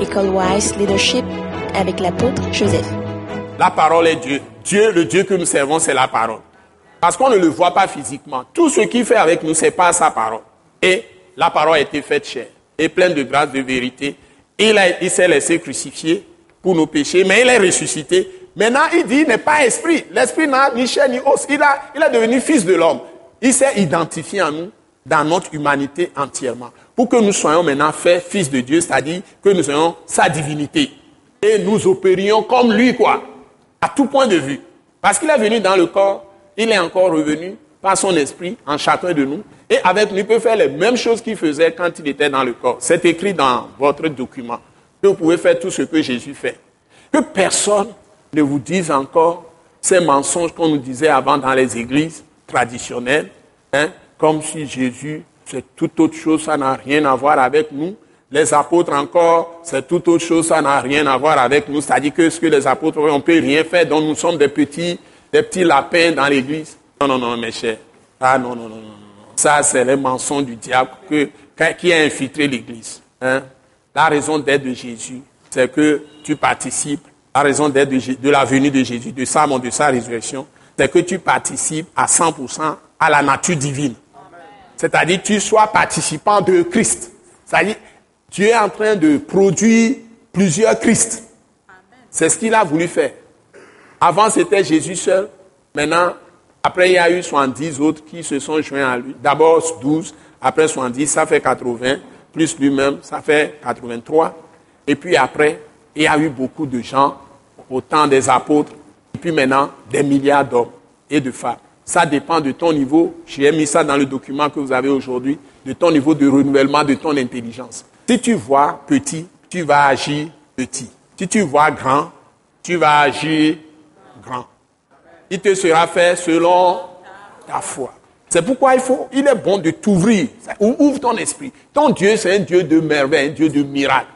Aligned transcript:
École 0.00 0.28
Wise 0.28 0.76
Leadership 0.76 1.24
avec 1.74 2.00
l'apôtre 2.00 2.42
Joseph. 2.52 2.86
La 3.58 3.70
parole 3.70 4.06
est 4.08 4.16
Dieu. 4.16 4.42
Dieu, 4.62 4.92
le 4.92 5.04
Dieu 5.06 5.22
que 5.22 5.32
nous 5.34 5.46
servons, 5.46 5.78
c'est 5.78 5.94
la 5.94 6.06
parole. 6.06 6.40
Parce 7.00 7.16
qu'on 7.16 7.30
ne 7.30 7.36
le 7.36 7.46
voit 7.46 7.72
pas 7.72 7.86
physiquement. 7.88 8.44
Tout 8.52 8.68
ce 8.68 8.82
qu'il 8.82 9.04
fait 9.06 9.16
avec 9.16 9.42
nous, 9.42 9.54
c'est 9.54 9.70
pas 9.70 9.92
sa 9.92 10.10
parole. 10.10 10.40
Et 10.82 11.02
la 11.36 11.48
parole 11.50 11.76
a 11.76 11.80
été 11.80 12.02
faite 12.02 12.26
chair 12.26 12.46
et 12.76 12.88
pleine 12.90 13.14
de 13.14 13.22
grâce, 13.22 13.50
de 13.52 13.60
vérité. 13.60 14.16
Il, 14.58 14.78
il 15.00 15.10
s'est 15.10 15.28
laissé 15.28 15.58
crucifier 15.60 16.26
pour 16.60 16.74
nos 16.74 16.86
péchés, 16.86 17.24
mais 17.24 17.40
il 17.40 17.48
est 17.48 17.58
ressuscité. 17.58 18.28
Maintenant, 18.54 18.88
il 18.92 19.06
dit, 19.06 19.20
il 19.22 19.28
n'est 19.28 19.38
pas 19.38 19.64
esprit. 19.64 20.04
L'esprit 20.10 20.46
n'a 20.46 20.70
ni 20.74 20.86
chair 20.86 21.08
ni 21.08 21.18
os. 21.20 21.46
Il, 21.48 21.62
a, 21.62 21.80
il 21.94 22.02
est 22.02 22.10
devenu 22.10 22.40
fils 22.40 22.64
de 22.64 22.74
l'homme. 22.74 23.00
Il 23.40 23.52
s'est 23.54 23.78
identifié 23.80 24.42
en 24.42 24.50
nous, 24.52 24.70
dans 25.06 25.24
notre 25.24 25.54
humanité 25.54 26.10
entièrement. 26.16 26.70
Pour 26.94 27.08
que 27.08 27.16
nous 27.16 27.32
soyons 27.32 27.62
maintenant 27.62 27.92
faits 27.92 28.24
fils 28.24 28.50
de 28.50 28.60
Dieu, 28.60 28.80
c'est-à-dire 28.80 29.22
que 29.42 29.50
nous 29.50 29.70
ayons 29.70 29.94
sa 30.04 30.28
divinité. 30.28 30.90
Et 31.40 31.58
nous 31.60 31.86
opérions 31.86 32.42
comme 32.42 32.72
lui, 32.72 32.94
quoi. 32.96 33.22
À 33.80 33.88
tout 33.88 34.06
point 34.06 34.26
de 34.26 34.36
vue. 34.36 34.60
Parce 35.00 35.18
qu'il 35.18 35.30
est 35.30 35.38
venu 35.38 35.60
dans 35.60 35.76
le 35.76 35.86
corps, 35.86 36.26
il 36.56 36.70
est 36.70 36.78
encore 36.78 37.12
revenu 37.12 37.54
par 37.80 37.96
son 37.96 38.16
esprit 38.16 38.56
en 38.66 38.76
chacun 38.76 39.12
de 39.12 39.24
nous. 39.24 39.42
Et 39.70 39.78
avec 39.84 40.10
nous, 40.10 40.18
il 40.18 40.26
peut 40.26 40.40
faire 40.40 40.56
les 40.56 40.68
mêmes 40.68 40.96
choses 40.96 41.20
qu'il 41.20 41.36
faisait 41.36 41.70
quand 41.72 41.96
il 42.00 42.08
était 42.08 42.28
dans 42.28 42.42
le 42.42 42.54
corps. 42.54 42.78
C'est 42.80 43.04
écrit 43.04 43.32
dans 43.32 43.68
votre 43.78 44.08
document. 44.08 44.58
Que 45.00 45.08
vous 45.08 45.14
pouvez 45.14 45.36
faire 45.36 45.58
tout 45.58 45.70
ce 45.70 45.82
que 45.82 46.02
Jésus 46.02 46.34
fait. 46.34 46.58
Que 47.12 47.20
personne 47.20 47.88
ne 48.32 48.42
vous 48.42 48.58
dise 48.58 48.90
encore 48.90 49.44
ces 49.80 50.00
mensonges 50.00 50.52
qu'on 50.52 50.68
nous 50.68 50.78
disait 50.78 51.08
avant 51.08 51.38
dans 51.38 51.54
les 51.54 51.76
églises 51.76 52.24
traditionnelles, 52.46 53.28
hein, 53.72 53.90
comme 54.18 54.42
si 54.42 54.66
Jésus, 54.66 55.22
c'est 55.44 55.64
toute 55.76 55.98
autre 56.00 56.16
chose, 56.16 56.44
ça 56.44 56.56
n'a 56.56 56.74
rien 56.74 57.04
à 57.04 57.14
voir 57.14 57.38
avec 57.38 57.70
nous. 57.72 57.96
Les 58.30 58.52
apôtres 58.52 58.92
encore, 58.92 59.60
c'est 59.62 59.86
toute 59.86 60.08
autre 60.08 60.24
chose, 60.24 60.48
ça 60.48 60.60
n'a 60.60 60.80
rien 60.80 61.06
à 61.06 61.16
voir 61.16 61.38
avec 61.38 61.68
nous. 61.68 61.80
C'est-à-dire 61.80 62.12
que 62.12 62.28
ce 62.28 62.40
que 62.40 62.46
les 62.46 62.66
apôtres, 62.66 62.98
on 62.98 63.18
ne 63.18 63.22
peut 63.22 63.38
rien 63.38 63.62
faire, 63.62 63.86
donc 63.86 64.02
nous 64.04 64.16
sommes 64.16 64.36
des 64.36 64.48
petits, 64.48 64.98
des 65.32 65.42
petits 65.42 65.64
lapins 65.64 66.12
dans 66.12 66.26
l'église. 66.26 66.76
Non, 67.00 67.06
non, 67.08 67.18
non, 67.18 67.36
mes 67.36 67.52
chers. 67.52 67.78
Ah 68.20 68.38
non, 68.38 68.56
non, 68.56 68.68
non, 68.68 68.76
non. 68.76 68.94
Ça, 69.36 69.62
c'est 69.62 69.84
les 69.84 69.96
mensonges 69.96 70.46
du 70.46 70.56
diable 70.56 70.90
que, 71.08 71.28
qui 71.78 71.92
a 71.92 71.98
infiltré 71.98 72.48
l'église. 72.48 73.02
Hein. 73.20 73.42
La 73.94 74.06
raison 74.06 74.38
d'être 74.38 74.64
de 74.64 74.72
Jésus, 74.72 75.20
c'est 75.50 75.70
que 75.70 76.02
tu 76.24 76.36
participes 76.36 77.06
la 77.36 77.42
raison 77.42 77.68
d'être 77.68 77.90
de, 77.90 78.30
la 78.30 78.46
venue 78.46 78.70
de 78.70 78.82
Jésus, 78.82 79.12
de 79.12 79.24
sa 79.26 79.46
mort, 79.46 79.60
de 79.60 79.68
sa 79.68 79.88
résurrection, 79.88 80.46
c'est 80.78 80.90
que 80.90 81.00
tu 81.00 81.18
participes 81.18 81.86
à 81.94 82.06
100% 82.06 82.76
à 82.98 83.10
la 83.10 83.22
nature 83.22 83.56
divine. 83.56 83.92
C'est-à-dire 84.76 85.20
tu 85.22 85.40
sois 85.40 85.66
participant 85.68 86.40
de 86.40 86.62
Christ. 86.62 87.12
C'est-à-dire 87.44 87.76
tu 88.30 88.44
es 88.44 88.56
en 88.56 88.68
train 88.68 88.96
de 88.96 89.18
produire 89.18 89.96
plusieurs 90.32 90.78
Christ. 90.78 91.24
C'est 92.10 92.28
ce 92.28 92.38
qu'il 92.38 92.54
a 92.54 92.64
voulu 92.64 92.88
faire. 92.88 93.12
Avant 94.00 94.30
c'était 94.30 94.62
Jésus 94.62 94.96
seul. 94.96 95.28
Maintenant, 95.74 96.14
après 96.62 96.90
il 96.90 96.94
y 96.94 96.98
a 96.98 97.10
eu 97.10 97.22
70 97.22 97.80
autres 97.80 98.04
qui 98.04 98.22
se 98.22 98.38
sont 98.38 98.60
joints 98.60 98.88
à 98.88 98.96
lui. 98.98 99.14
D'abord 99.22 99.62
12, 99.80 100.14
après 100.40 100.68
70, 100.68 101.06
ça 101.06 101.26
fait 101.26 101.40
80, 101.40 101.96
plus 102.32 102.58
lui-même, 102.58 102.98
ça 103.02 103.20
fait 103.20 103.58
83. 103.62 104.36
Et 104.86 104.94
puis 104.94 105.16
après, 105.16 105.60
il 105.94 106.02
y 106.02 106.06
a 106.06 106.18
eu 106.18 106.28
beaucoup 106.28 106.66
de 106.66 106.80
gens 106.80 107.16
au 107.68 107.80
temps 107.80 108.06
des 108.06 108.28
apôtres, 108.28 108.72
et 109.14 109.18
puis 109.18 109.32
maintenant 109.32 109.70
des 109.90 110.02
milliards 110.02 110.44
d'hommes 110.44 110.70
et 111.10 111.20
de 111.20 111.30
femmes. 111.30 111.56
Ça 111.86 112.04
dépend 112.04 112.40
de 112.40 112.50
ton 112.50 112.72
niveau, 112.72 113.14
j'ai 113.26 113.50
mis 113.52 113.64
ça 113.64 113.84
dans 113.84 113.96
le 113.96 114.06
document 114.06 114.50
que 114.50 114.58
vous 114.58 114.72
avez 114.72 114.88
aujourd'hui, 114.88 115.38
de 115.64 115.72
ton 115.72 115.92
niveau 115.92 116.14
de 116.14 116.26
renouvellement 116.28 116.82
de 116.82 116.94
ton 116.94 117.16
intelligence. 117.16 117.84
Si 118.08 118.20
tu 118.20 118.34
vois 118.34 118.80
petit, 118.88 119.24
tu 119.48 119.62
vas 119.62 119.86
agir 119.86 120.26
petit. 120.56 120.90
Si 121.16 121.28
tu 121.28 121.42
vois 121.42 121.70
grand, 121.70 122.10
tu 122.60 122.74
vas 122.74 123.00
agir 123.00 123.58
grand. 124.20 124.46
Il 125.30 125.38
te 125.40 125.54
sera 125.54 125.86
fait 125.86 126.16
selon 126.16 126.80
ta 127.46 127.60
foi. 127.60 127.94
C'est 128.28 128.42
pourquoi 128.42 128.74
il 128.74 128.80
faut, 128.80 129.06
il 129.12 129.26
est 129.26 129.34
bon 129.36 129.58
de 129.58 129.70
t'ouvrir. 129.70 130.26
Ouvre 130.58 130.98
ton 130.98 131.16
esprit. 131.16 131.52
Ton 131.72 131.90
Dieu, 131.90 132.16
c'est 132.16 132.34
un 132.34 132.40
Dieu 132.40 132.64
de 132.64 132.80
merveille, 132.80 133.30
un 133.30 133.32
Dieu 133.32 133.48
de 133.48 133.62
miracle. 133.62 134.08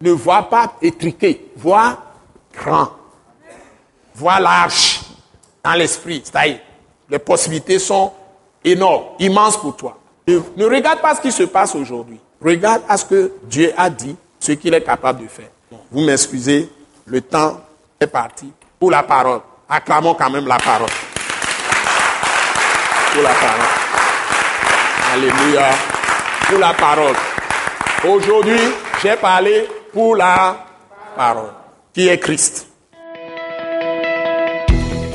Ne 0.00 0.12
vois 0.12 0.44
pas 0.44 0.74
étriqué, 0.80 1.50
vois 1.56 1.98
grand. 2.54 2.90
Vois 4.14 4.38
large 4.38 5.00
dans 5.64 5.74
l'esprit. 5.74 6.22
C'est-à-dire, 6.24 6.60
les 7.08 7.18
possibilités 7.18 7.78
sont 7.78 8.12
énormes, 8.64 9.04
immenses 9.18 9.56
pour 9.56 9.76
toi. 9.76 9.98
Ne, 10.26 10.64
regarde 10.64 11.00
pas 11.00 11.14
ce 11.14 11.20
qui 11.20 11.30
se 11.30 11.44
passe 11.44 11.74
aujourd'hui. 11.74 12.18
Regarde 12.42 12.82
à 12.88 12.96
ce 12.96 13.04
que 13.04 13.32
Dieu 13.44 13.72
a 13.76 13.88
dit, 13.88 14.16
ce 14.40 14.52
qu'il 14.52 14.74
est 14.74 14.82
capable 14.82 15.22
de 15.22 15.28
faire. 15.28 15.48
vous 15.90 16.04
m'excusez, 16.04 16.68
le 17.06 17.20
temps 17.20 17.60
est 18.00 18.06
parti 18.06 18.50
pour 18.78 18.90
la 18.90 19.02
parole. 19.02 19.40
Acclamons 19.68 20.14
quand 20.14 20.30
même 20.30 20.46
la 20.46 20.58
parole. 20.58 20.88
Pour 23.12 23.22
la 23.22 23.30
parole. 23.30 23.66
Alléluia. 25.14 25.70
Pour 26.48 26.58
la 26.58 26.74
parole. 26.74 27.14
Aujourd'hui, 28.08 28.60
j'ai 29.02 29.16
parlé 29.16 29.66
pour 29.92 30.16
la 30.16 30.66
parole, 31.16 31.50
qui 31.92 32.08
est 32.08 32.18
Christ. 32.18 32.68